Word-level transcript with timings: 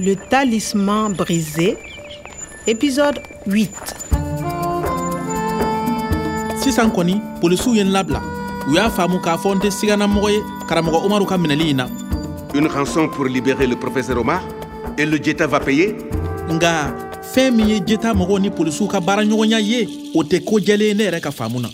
Le 0.00 0.14
talisman 0.16 1.12
brisé, 1.12 1.76
épisode 2.66 3.18
8. 3.46 3.70
sisan 6.62 6.90
kɔni 6.94 7.20
polisiw 7.40 7.74
ye 7.74 7.82
n 7.84 7.90
labila 7.90 8.20
u 8.68 8.74
y'a 8.74 8.88
faamu 8.88 9.18
k'a 9.18 9.36
fɔ 9.36 9.56
n 9.56 9.58
tɛ 9.58 9.70
siganamɔgɔ 9.70 10.30
ye 10.30 10.40
karamɔgɔ 10.68 11.06
umaru 11.06 11.26
ka 11.26 11.36
minɛli 11.36 11.70
in 11.70 11.76
na 11.76 11.86
Une 12.54 12.68
rançon 12.68 13.08
pour 13.08 13.24
libérer 13.24 13.66
le 13.66 13.74
professeur 13.76 14.18
Omar 14.18 14.42
Et 14.96 15.04
le 15.06 15.16
Jetta 15.20 15.46
va 15.48 15.58
payer? 15.58 15.96
Nga 16.48 16.94
fɛn 17.34 17.50
min 17.50 17.66
ye 17.68 17.80
jeta 17.84 18.14
mɔgɔw 18.14 18.40
ni 18.40 18.50
polisiw 18.50 18.86
ka 18.86 19.00
baaraɲɔgɔnya 19.00 19.60
ye 19.60 19.88
o 20.14 20.22
tɛ 20.22 20.44
ko 20.44 20.60
jɛlen 20.60 20.86
ye 20.86 20.94
ne 20.94 21.04
yɛrɛ 21.04 21.20
ka 21.20 21.30
faamu 21.32 21.60
na 21.60 21.68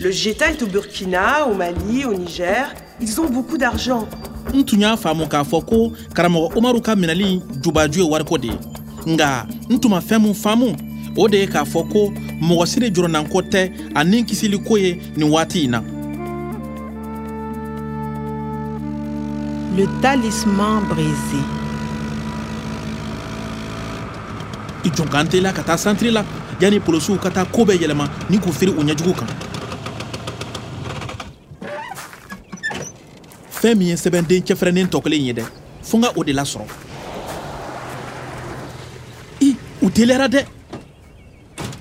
Le 0.00 0.12
Jeta 0.12 0.48
est 0.48 0.62
au 0.62 0.66
Burkina, 0.66 1.44
au 1.48 1.54
Mali, 1.54 2.04
au 2.04 2.14
Niger. 2.14 2.72
Ils 3.00 3.20
ont 3.20 3.28
beaucoup 3.28 3.58
d'argent. 3.58 4.06
N 4.54 4.64
tun 4.64 4.80
y'a 4.80 4.96
faamu 4.96 5.26
k'a 5.26 5.44
fɔ 5.44 5.64
ko 5.64 5.92
karamɔgɔ 6.14 6.56
umaru 6.56 6.80
ka 6.80 6.94
minɛli 6.96 7.40
jubaju 7.62 8.00
ye 8.00 8.08
wariko 8.10 8.38
de 8.38 8.48
ye. 8.48 8.58
Nga 9.06 9.46
n 9.70 9.78
tun 9.78 9.90
ma 9.90 10.00
fɛn 10.00 10.22
min 10.22 10.34
faamu 10.34 10.76
o 11.16 11.28
de 11.28 11.38
ye 11.38 11.46
k'a 11.46 11.64
fɔ 11.64 11.88
ko 11.92 12.12
mɔgɔ 12.40 12.66
sire 12.66 12.90
jɔrɔnanko 12.90 13.42
tɛ 13.50 13.70
anin 13.94 14.24
kisili 14.24 14.58
kisiliko 14.58 14.78
ye 14.78 15.00
nin 15.16 15.30
waati 15.30 15.64
in 15.64 15.70
na. 15.70 15.82
Le 19.76 19.86
talisman 20.00 20.82
brisé. 20.88 21.42
i 24.84 24.90
jɔn 24.90 25.08
k'an 25.08 25.28
teliya 25.28 25.52
ka 25.52 25.62
taa 25.62 25.76
santiri 25.76 26.10
la? 26.10 26.24
Yanni 26.60 26.80
polisiw 26.80 27.18
ka 27.18 27.30
taa 27.30 27.44
koo 27.44 27.64
bɛɛ 27.64 27.78
yɛlɛma 27.78 28.08
ni 28.30 28.38
k'u 28.38 28.52
firi 28.52 28.72
u 28.72 28.82
ɲɛjugu 28.82 29.14
kan 29.14 29.26
fɛn 33.60 33.74
min 33.76 33.88
ye 33.88 33.94
sɛbɛnden 33.96 34.42
cɛfɛrɛnnen 34.42 34.88
tɔ 34.88 35.02
kelen 35.02 35.24
ye 35.26 35.32
dɛ 35.32 35.44
fo 35.82 35.96
n 35.98 36.02
ka 36.02 36.12
o 36.16 36.24
de 36.24 36.32
lasɔrɔ 36.32 36.66
i 39.40 39.56
u 39.82 39.90
teliyara 39.90 40.28
dɛ 40.28 40.44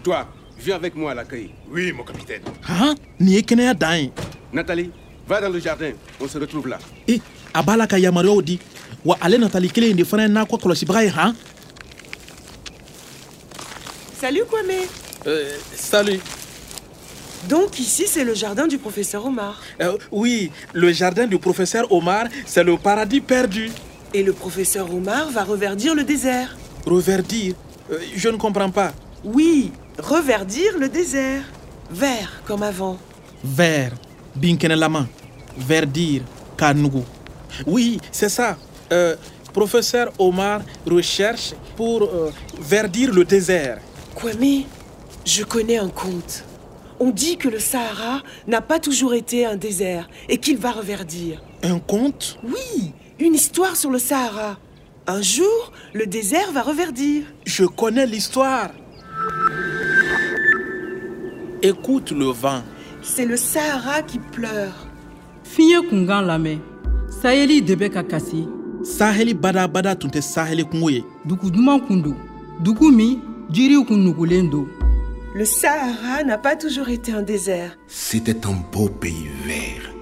Toi, 0.03 0.25
viens 0.57 0.75
avec 0.77 0.95
moi 0.95 1.11
à 1.11 1.15
l'accueil. 1.15 1.49
Oui, 1.69 1.91
mon 1.91 2.03
capitaine. 2.03 2.41
han 2.63 2.95
nin 3.19 3.33
ye 3.33 3.41
kɛnɛya 3.41 3.73
dan 3.77 3.97
ye 3.99 4.11
Nathalie, 4.53 4.89
va 5.27 5.41
dans 5.41 5.49
le 5.49 5.59
jardin. 5.59 5.91
On 6.21 6.27
se 6.27 6.37
retrouve 6.37 6.67
là. 6.69 6.79
e 7.07 7.19
a 7.53 7.61
b'a 7.61 7.75
la 7.75 7.85
ka 7.87 7.97
yamaruyaw 7.99 8.41
di 8.41 8.59
wa 9.03 9.17
ale 9.21 9.37
natali 9.37 9.69
kelen 9.69 9.95
de 9.95 10.03
fana 10.05 10.23
ye 10.23 10.29
n'a 10.29 10.45
kɔ 10.45 10.57
kɔlɔsibaga 10.59 11.03
ye 11.03 11.09
han? 11.09 11.35
Salut 14.19 14.45
Kwame. 14.49 14.87
salut 15.75 16.21
Donc 17.47 17.79
ici, 17.79 18.05
c'est 18.07 18.23
le 18.23 18.33
jardin 18.33 18.67
du 18.67 18.77
professeur 18.77 19.25
Omar. 19.25 19.61
Euh, 19.81 19.97
oui 20.11 20.51
le 20.73 20.91
jardin 20.91 21.27
du 21.27 21.37
professeur 21.37 21.91
omar 21.91 22.25
c'est 22.45 22.63
le 22.63 22.77
paradis 22.77 23.21
perdu 23.21 23.71
Et 24.13 24.23
le 24.23 24.33
professeur 24.33 24.87
Omar 24.93 25.29
va 25.31 25.43
reverdir 25.43 25.93
le 25.93 26.03
désert. 26.03 26.55
reverdir? 26.85 27.53
Euh, 27.91 27.99
je 28.15 28.29
ne 28.29 28.37
comprends 28.37 28.71
pas 28.71 28.91
Oui, 29.23 29.71
reverdir 29.99 30.77
le 30.79 30.87
désert. 30.89 31.43
Vert, 31.91 32.31
comme 32.47 32.63
avant. 32.63 32.97
vert 33.43 33.93
binkɛnɛlama 34.35 35.07
verdir 35.57 36.21
k'a 36.57 36.73
nugu 36.73 37.03
oui 37.65 37.99
c'est 38.11 38.29
ça 38.29 38.57
euh, 38.91 39.15
professeur 39.53 40.11
omar 40.19 40.61
recherche 40.85 41.53
pour 41.77 41.99
verdir 42.59 43.13
le 43.13 43.23
désert 43.23 43.77
Kwame, 44.15 44.63
je 45.25 45.43
connais 45.43 45.77
un 45.77 45.89
conte. 45.89 46.43
On 46.99 47.11
dit 47.11 47.37
que 47.37 47.47
le 47.47 47.59
Sahara 47.59 48.21
n'a 48.47 48.61
pas 48.61 48.79
toujours 48.79 49.13
été 49.13 49.45
un 49.45 49.55
désert 49.55 50.09
et 50.29 50.37
qu'il 50.37 50.57
va 50.57 50.71
reverdir. 50.71 51.41
un 51.63 51.79
conte? 51.79 52.39
Oui, 52.43 52.91
une 53.19 53.35
histoire 53.35 53.75
sur 53.75 53.91
le 53.91 53.99
Sahara. 53.99 54.57
Un 55.07 55.21
jour, 55.21 55.71
le 55.93 56.05
désert 56.05 56.51
va 56.51 56.61
reverdir. 56.61 57.23
je 57.45 57.65
connais 57.65 58.05
l'histoire 58.05 58.71
écoute 61.61 62.11
le 62.11 62.25
vent 62.25 62.61
C'est 63.01 63.25
le 63.25 63.37
Sahara 63.37 64.01
qui 64.01 64.19
pleure. 64.19 64.75
fiɲɛ 65.55 65.79
kunkan 65.89 66.21
lamɛn 66.27 66.59
sayeli 67.21 67.61
de 67.61 67.73
bɛ 67.75 67.89
ka 67.89 68.03
kasi 68.03 68.45
saheli 68.83 69.33
badabada 69.33 69.95
tun 69.95 70.09
tɛ 70.09 70.21
saheli 70.21 70.65
kungo 70.65 70.89
ye 70.89 71.03
dugu 71.25 71.49
duman 71.49 71.79
kun 71.87 71.97
don 72.03 72.15
dugu 72.59 72.91
min 72.91 73.17
jiriw 73.49 73.85
kun 73.85 73.95
nugulen 74.03 74.49
don 74.49 74.67
Le 75.37 75.45
Sahara 75.45 76.23
n'a 76.25 76.39
pas 76.39 76.55
toujours 76.55 76.89
été 76.89 77.11
un 77.11 77.21
désert. 77.21 77.77
C'était 77.87 78.43
un 78.47 78.55
beau 78.71 78.89
pays 78.89 79.29
vert. 79.45 79.93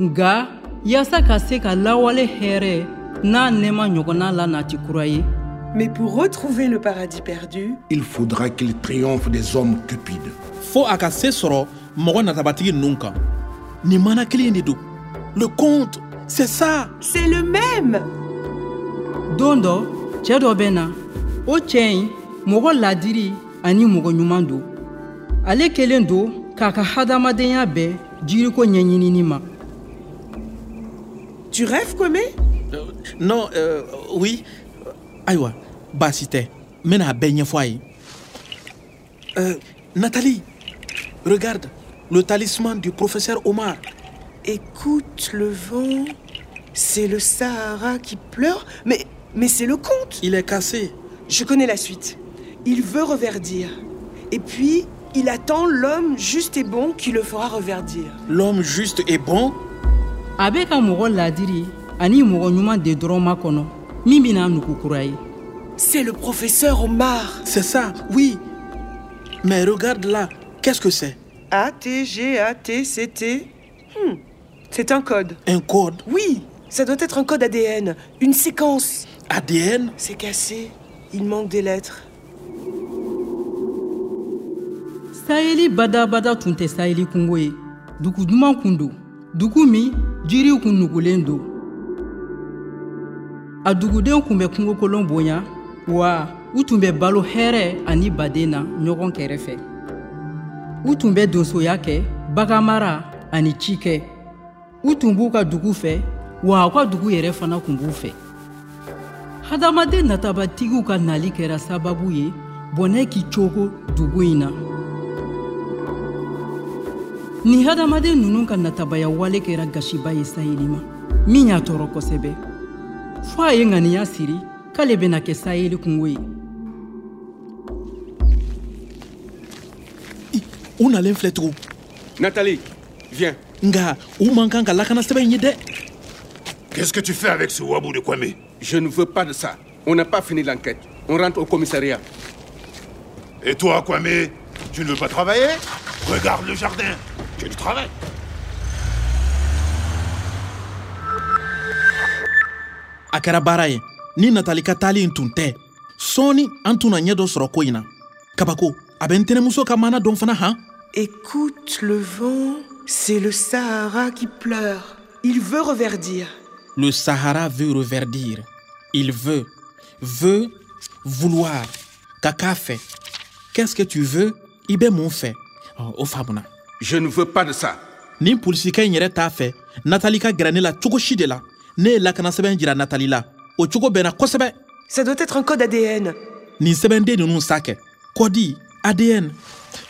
nga 0.00 0.48
yaasa 0.84 1.20
ka 1.22 1.38
se 1.38 1.58
ka 1.60 1.74
lawale 1.76 2.24
hɛrɛ 2.26 2.86
n'a 3.22 3.50
nɛɛma 3.50 3.84
ɲɔgɔnna 3.94 4.32
la 4.32 4.46
nati 4.46 4.76
kura 4.86 5.06
ye 5.06 5.22
Mais 5.76 5.88
pour 5.90 6.14
retrouver 6.16 6.66
le 6.66 6.80
paradis 6.80 7.20
perdu, 7.20 7.74
Il 7.90 8.02
faudra 8.02 8.48
qu'il 8.50 8.74
triomphe 8.78 9.30
des 9.30 9.54
hommes 9.54 9.76
cupides. 9.86 10.32
fo 10.72 10.86
a 10.86 10.96
ka 10.96 11.10
se 11.10 11.28
sɔrɔ 11.28 11.66
mɔgɔ 11.98 12.24
natabatigi 12.24 12.72
ninnu 12.72 12.96
kan 12.98 13.12
nin 13.84 13.98
mana 14.02 14.24
kelen 14.24 14.52
de 14.54 14.60
don 14.62 14.76
le 15.36 15.46
conte 15.48 16.00
c'est 16.26 16.48
ça 16.48 16.88
c'est 17.00 17.28
le 17.28 17.42
même. 17.42 18.00
don 19.38 19.56
dɔ 19.56 19.84
cɛɛ 20.24 20.38
dɔ 20.40 20.54
bɛ 20.56 20.72
na 20.72 20.88
o 21.46 21.58
cɛɛ 21.58 21.92
ɲi 21.92 22.08
mɔgɔ 22.46 22.72
ladiri 22.80 23.32
ani 23.62 23.84
mɔgɔ 23.84 24.10
ɲuman 24.18 24.46
don 24.46 24.62
ale 25.46 25.70
kelen 25.72 26.04
don 26.06 26.30
k'a 26.56 26.72
ka 26.72 26.82
hadamadenya 26.82 27.66
bɛɛ 27.66 27.94
jiriko 28.26 28.64
ɲɛɲinini 28.64 29.22
ma 29.22 29.40
Tu 31.50 31.64
rêves, 31.64 31.94
Kwame? 31.96 32.20
Non 33.18 33.50
euh, 33.56 33.82
oui 34.14 34.44
ayiwa 35.26 35.52
baasi 35.92 36.26
tɛ 36.26 36.46
n 36.84 36.90
bɛna 36.90 37.08
a 37.08 37.12
bɛɛ 37.14 37.42
ɲɛfɔ 37.42 37.58
a 37.58 37.66
ye 37.66 37.80
euh, 39.38 39.54
nathalie 39.96 40.42
regarde 41.24 41.66
le 42.10 42.22
talisman 42.22 42.80
du 42.80 42.90
professeur 42.92 43.40
omar 43.44 43.76
Écoute 44.46 45.30
le 45.34 45.50
vent. 45.50 46.04
C'est 46.72 47.08
le 47.08 47.18
Sahara 47.18 47.98
qui 47.98 48.16
pleure. 48.16 48.64
Mais, 48.86 49.04
mais 49.34 49.48
c'est 49.48 49.66
le 49.66 49.76
conte. 49.76 50.18
il 50.22 50.34
est 50.34 50.42
cassé 50.42 50.92
Je 51.28 51.44
connais 51.44 51.66
la 51.66 51.76
suite. 51.76 52.18
Il 52.64 52.82
veut 52.82 53.02
reverdir. 53.02 53.68
Et 54.32 54.38
puis, 54.38 54.86
il 55.14 55.28
attend 55.28 55.66
l'homme 55.66 56.16
juste 56.18 56.56
et 56.56 56.64
bon 56.64 56.92
qui 56.92 57.10
le 57.12 57.22
fera 57.22 57.48
reverdir. 57.48 58.04
l'homme 58.28 58.62
juste 58.62 59.02
et 59.08 59.18
bon 59.18 59.52
a 60.38 60.50
bɛ 60.50 60.66
ka 60.68 60.80
mɔgɔ 60.80 61.08
ladiri 61.14 61.64
ani 61.98 62.22
mɔgɔ 62.22 62.50
ɲuman 62.52 62.78
de 62.82 62.94
dɔrɔn 62.94 63.22
makɔnɔ 63.24 63.64
min 64.06 64.20
bena 64.22 64.48
nugu 64.48 64.74
kura 64.80 65.04
ye 65.04 65.14
C'est 65.76 66.02
le 66.02 66.12
professeur 66.12 66.82
Omar. 66.84 67.40
c'est 67.44 67.62
ça 67.62 67.92
oui 68.12 68.38
mais 69.44 69.64
regarde 69.64 70.04
là 70.04 70.28
qu'est-ce 70.62 70.80
que 70.80 70.90
c'est? 70.90 71.16
A-T-G-A-T-C-T. 71.52 73.48
Hmm, 73.96 74.14
C'est 74.70 74.92
un 74.92 75.00
code. 75.02 75.34
un 75.48 75.58
code? 75.60 76.02
Oui, 76.08 76.42
ça 76.68 76.84
doit 76.84 76.94
être 77.00 77.18
un 77.18 77.24
code 77.24 77.42
ADN. 77.42 77.96
Une 78.20 78.32
séquence. 78.32 79.06
adn 79.28 79.90
C'est 79.96 80.14
cassé. 80.14 80.70
Il 81.12 81.24
manque 81.24 81.48
des 81.48 81.62
lettres. 81.62 82.02
Sayeli 85.30 85.68
badabada 85.68 86.34
tun 86.34 86.52
tɛ 86.54 86.66
sayeli 86.68 87.06
kungo 87.06 87.38
ye 87.38 87.52
dugu 88.00 88.26
duman 88.26 88.54
kun 88.60 88.76
don 88.76 88.90
dugu 89.34 89.64
min 89.64 89.94
jiriw 90.26 90.58
kun 90.58 90.72
nugulen 90.74 91.24
don 91.24 91.40
a 93.64 93.72
duguden 93.72 94.22
kun 94.22 94.38
bɛ 94.38 94.48
kungokolon 94.48 95.06
bonya 95.06 95.44
wa 95.86 96.26
u 96.52 96.64
tun 96.64 96.80
bɛ 96.80 96.90
balo 96.98 97.22
hɛrɛ 97.22 97.86
ani 97.86 98.10
baden 98.10 98.50
na 98.50 98.66
ɲɔgɔn 98.82 99.12
kɛrɛfɛ 99.12 99.54
u 100.84 100.96
tun 100.96 101.14
bɛ 101.14 101.26
donsoya 101.30 101.78
kɛ 101.78 102.02
baganmara 102.34 103.04
ani 103.30 103.52
cikɛ 103.52 104.02
u 104.82 104.94
tun 104.96 105.14
b'u 105.14 105.30
ka 105.30 105.44
dugu 105.44 105.70
fɛ 105.70 106.00
wa 106.42 106.66
u 106.66 106.70
ka 106.70 106.84
dugu 106.86 107.08
yɛrɛ 107.10 107.32
fana 107.32 107.60
kun 107.60 107.76
b'u 107.76 107.92
fɛ 107.92 108.10
hadamaden 109.48 110.08
natabatigiw 110.08 110.82
ka 110.82 110.98
nali 110.98 111.30
kɛra 111.30 111.56
sababu 111.56 112.10
ye 112.10 112.32
bɔnɛ 112.74 113.06
k'i 113.06 113.22
cogo 113.30 113.70
dugu 113.94 114.22
in 114.22 114.38
na 114.40 114.50
nin 117.44 117.64
hadamaden 117.66 118.18
ninnu 118.20 118.46
ka 118.46 118.56
natabaya 118.56 119.08
wale 119.08 119.40
kɛra 119.40 119.66
gasiba 119.66 120.12
ye 120.12 120.24
sayeli 120.24 120.66
ma 120.68 120.78
min 121.26 121.48
y'a 121.48 121.58
tɔɔrɔ 121.60 121.86
kosɛbɛ 121.94 122.30
fɔ 123.32 123.42
a 123.48 123.54
ye 123.54 123.64
ŋaniya 123.64 124.04
siri 124.06 124.36
k'ale 124.74 124.96
bena 124.98 125.20
kɛ 125.20 125.34
sayeli 125.34 125.76
kungo 125.76 126.06
ye 126.06 126.18
I, 130.34 130.42
u 130.78 130.88
nalen 130.90 131.14
filɛ 131.14 131.32
tugun 131.32 131.54
Nathalie, 132.20 132.60
viens. 133.12 133.34
nga 133.62 133.96
u 134.20 134.30
man 134.34 134.48
kan 134.50 134.64
ka 134.64 134.72
lakana 134.72 135.00
sɛbɛn 135.00 135.30
ye 135.30 135.38
dɛ 135.38 135.54
Qu'est-ce 136.70 136.92
que 136.92 137.00
tu 137.00 137.12
fais 137.14 137.28
avec 137.30 137.50
ce 137.50 137.64
wabou 137.64 137.92
de 137.92 137.98
Kwame? 137.98 138.32
Je 138.60 138.76
ne 138.76 138.86
veux 138.86 139.04
pas 139.04 139.24
de 139.24 139.32
ça. 139.32 139.56
On 139.86 139.96
n'a 139.96 140.04
pas 140.04 140.22
fini 140.22 140.44
l'enquête. 140.44 140.78
On 141.08 141.18
rentre 141.18 141.40
au 141.40 141.44
commissariat. 141.44 141.98
Et 143.42 143.56
toi, 143.56 143.82
Kwame 143.82 144.28
Tu 144.72 144.82
ne 144.82 144.90
veux 144.90 144.96
pas 144.96 145.08
travailler? 145.08 145.48
Regarde 146.08 146.46
le 146.46 146.54
jardin. 146.54 146.94
Tu 147.40 147.46
as 147.46 147.48
du 147.48 147.56
travail. 147.56 147.88
a 153.12 153.18
kɛra 153.20 153.40
baara 153.40 153.66
ye 153.68 153.80
ni 154.16 154.30
natali 154.30 154.62
ka 154.62 154.74
taali 154.74 155.08
tun 155.12 155.30
tɛ 155.36 155.54
sɔɔni 155.98 156.44
an 156.64 156.76
tun 156.78 156.90
na 156.90 156.98
ɲɛ 157.00 157.14
dɔ 157.14 157.26
sɔrɔ 157.26 157.50
ko 157.52 157.62
in 157.62 157.72
na 157.72 157.82
kabako 158.36 158.74
a 159.00 159.08
bɛ 159.08 159.14
n 159.18 159.24
tɛnɛmuso 159.24 159.64
ka 159.64 159.76
maana 159.76 159.98
dɔn 159.98 160.16
fana 160.16 160.34
han 160.34 160.54
Écoute 160.94 161.78
le 161.82 161.98
vent, 161.98 162.56
c'est 162.86 163.20
le 163.20 163.30
Sahara 163.30 164.10
qui 164.10 164.26
pleure. 164.26 164.96
Il 165.22 165.40
veut 165.40 165.62
reverdir. 165.62 166.26
le 166.76 166.90
sahara 166.92 167.48
veut 167.48 167.72
reverdir. 167.72 168.38
Il 168.92 169.12
veut 169.12 169.46
veut 170.02 170.48
vouloir. 171.04 171.64
Ka 172.22 172.32
k'a 172.32 172.54
fɛ 172.54 172.78
qu'est-ce 173.54 173.74
que 173.74 173.82
tu 173.82 174.02
veux? 174.02 174.34
I 174.68 174.76
bɛ 174.76 174.90
mun 174.90 175.08
fɛ 175.08 175.32
Ɔ, 175.78 175.94
o 175.96 176.04
faamuna 176.04 176.44
Je 176.80 176.96
ne 176.96 177.08
veux 177.08 177.26
pas 177.26 177.44
de 177.44 177.52
ça. 177.52 177.78
nin 178.20 178.36
polisikɛ 178.36 178.84
in 178.84 178.92
yɛrɛ 178.92 179.10
t'a 179.10 179.28
fɛ. 179.30 179.52
Natali 179.84 180.18
ka 180.18 180.30
gɛrɛ 180.32 180.52
ne 180.52 180.60
la 180.60 180.72
cogo 180.72 180.98
si 180.98 181.16
de 181.16 181.26
la. 181.26 181.40
Ne 181.78 181.90
ye 181.90 181.98
lakana 181.98 182.30
sɛbɛn 182.30 182.58
jira 182.58 182.74
natali 182.74 183.06
la. 183.06 183.24
O 183.58 183.66
cogo 183.66 183.90
bɛnna 183.90 184.12
kosɛbɛ. 184.12 184.52
Ça 184.88 185.04
doit 185.04 185.14
être 185.18 185.36
un 185.36 185.42
code 185.42 185.62
ADN. 185.62 186.12
nin 186.60 186.74
sɛbɛnden 186.74 187.16
ninnu 187.16 187.40
sa 187.40 187.58
kɛ 187.60 187.76
kɔdi 188.16 188.56
adn 188.82 189.30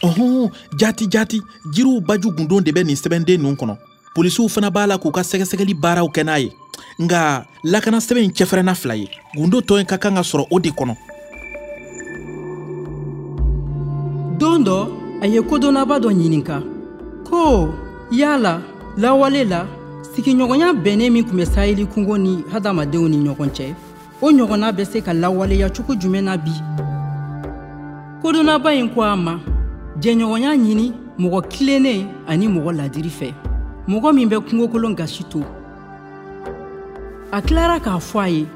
ɔhɔn 0.02 0.50
jati 0.76 1.08
jati 1.10 1.40
jiriw 1.72 2.00
baju 2.00 2.30
gundon 2.30 2.60
de 2.60 2.70
bɛ 2.70 2.84
nin 2.84 2.94
sɛbɛnden 2.94 3.38
ninnu 3.38 3.56
kɔnɔ. 3.56 3.76
Polisiw 4.14 4.48
fana 4.48 4.70
b'a 4.70 4.86
la 4.86 4.98
k'u 4.98 5.10
ka 5.10 5.22
sɛgɛsɛgɛli 5.22 5.74
baaraw 5.74 6.08
kɛ 6.08 6.24
n'a 6.24 6.38
ye. 6.38 6.52
Nga 7.00 7.46
lakana 7.64 7.98
sɛbɛn 7.98 8.24
in 8.24 8.30
cɛfɛrɛnna 8.30 8.74
fila 8.74 8.94
ye. 8.96 9.08
Gundo 9.36 9.60
tɔ 9.60 9.80
in 9.80 9.86
ka 9.86 9.96
kan 9.98 10.14
ka 10.14 10.22
sɔrɔ 10.22 10.46
o 10.50 10.58
de 10.60 10.70
kɔnɔ. 10.70 10.96
Don 14.38 14.64
dɔ 14.64 14.88
a 15.22 15.26
ye 15.26 15.40
kodɔnnaba 15.40 15.98
dɔ 15.98 16.12
ɲininka 16.12 16.79
ko 17.30 17.74
yala 18.10 18.60
lawale 18.98 19.44
la 19.44 19.66
sigiɲɔgɔnya 20.12 20.74
bɛnnen 20.74 21.12
min 21.12 21.24
tun 21.24 21.38
bɛ 21.38 21.44
saheli 21.46 21.86
kungo 21.86 22.18
ni 22.18 22.44
hadamadenw 22.52 23.08
ni 23.08 23.18
ɲɔgɔn 23.18 23.50
cɛ. 23.50 23.74
O 24.20 24.30
ɲɔgɔnna 24.30 24.72
bɛ 24.72 24.84
se 24.84 25.00
ka 25.00 25.12
lawaleya 25.12 25.70
cogo 25.70 25.94
jumɛn 25.94 26.24
na 26.24 26.36
bi? 26.36 26.50
Kodɔnnaba 28.22 28.74
in 28.74 28.88
ko 28.90 29.02
a 29.02 29.16
ma 29.16 29.38
jɛɲɔgɔnya 30.00 30.56
ɲini 30.56 30.92
mɔgɔ 31.18 31.48
kilennen 31.48 32.08
ani 32.26 32.48
mɔgɔ 32.48 32.76
ladiri 32.76 33.10
fɛ. 33.10 33.32
Mɔgɔ 33.88 34.14
min 34.14 34.28
bɛ 34.28 34.40
kungokolon 34.46 34.94
gasi 34.96 35.24
to. 35.24 35.42
A 37.32 37.40
tilara 37.40 37.78
k'a 37.80 37.98
fɔ 37.98 38.18
a 38.24 38.28
ye 38.28 38.46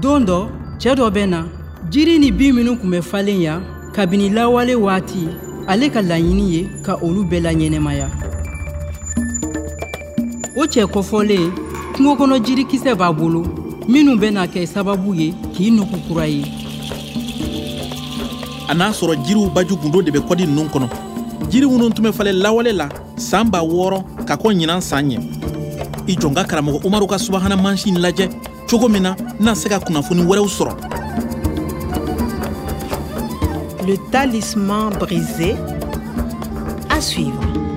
don 0.00 0.24
dɔ 0.24 0.48
cɛɛ 0.78 0.96
dɔ 0.96 1.10
bɛ 1.10 1.28
na 1.28 1.44
jiri 1.90 2.18
ni 2.18 2.30
bin 2.30 2.54
minw 2.54 2.76
tun 2.80 2.90
bɛ 2.90 3.02
falen 3.02 3.40
ya 3.40 3.60
kabini 3.92 4.30
lawale 4.30 4.74
waati 4.74 5.28
ale 5.68 5.90
ka 5.90 6.00
laɲini 6.00 6.52
ye 6.54 6.68
ka 6.82 6.96
olu 7.02 7.22
bɛɛ 7.24 7.42
la 7.42 7.52
ɲɛnɛmaya 7.52 8.08
o 10.56 10.64
cɛ 10.66 10.86
kɔfɔlen 10.86 11.52
kungo 11.94 12.14
kɔnɔ 12.16 12.44
jirikisɛ 12.44 12.94
b'a 12.94 13.12
bolo. 13.12 13.42
Minnu 13.88 14.16
bɛna 14.16 14.46
kɛ 14.46 14.66
sababu 14.66 15.14
ye 15.14 15.34
k'i 15.54 15.70
nugu 15.70 15.96
kura 16.08 16.26
ye. 16.26 16.42
A 18.68 18.74
n'a 18.74 18.90
sɔrɔ 18.90 19.24
jiriw 19.24 19.50
baju 19.54 19.76
gundo 19.76 20.02
de 20.02 20.10
bɛ 20.10 20.20
kɔdi 20.26 20.46
ninnu 20.46 20.68
kɔnɔ. 20.68 20.88
Jiri 21.50 21.66
minnu 21.66 21.90
tun 21.94 22.04
bɛ 22.04 22.12
falen 22.12 22.36
lawale 22.42 22.72
la 22.72 22.88
saan 23.16 23.50
b'a 23.50 23.60
wɔɔrɔ 23.60 24.24
ka 24.26 24.36
kɔ 24.36 24.52
ɲinan 24.54 24.80
san 24.80 25.08
ɲɛ. 25.08 25.18
I 26.08 26.14
jɔn 26.14 26.34
ka 26.34 26.44
karamɔgɔ 26.44 26.84
umaru 26.84 27.06
ka 27.06 27.18
subahana 27.18 27.56
mansin 27.56 27.98
lajɛ. 27.98 28.28
Cogo 28.68 28.88
min 28.88 29.02
na 29.02 29.16
na 29.38 29.54
se 29.54 29.68
ka 29.68 29.78
kunnafoni 29.78 30.22
wɛrɛw 30.22 30.48
sɔrɔ 30.48 30.87
Le 33.88 33.96
talisman 34.10 34.90
brisé. 34.90 35.56
À 36.90 37.00
suivre. 37.00 37.67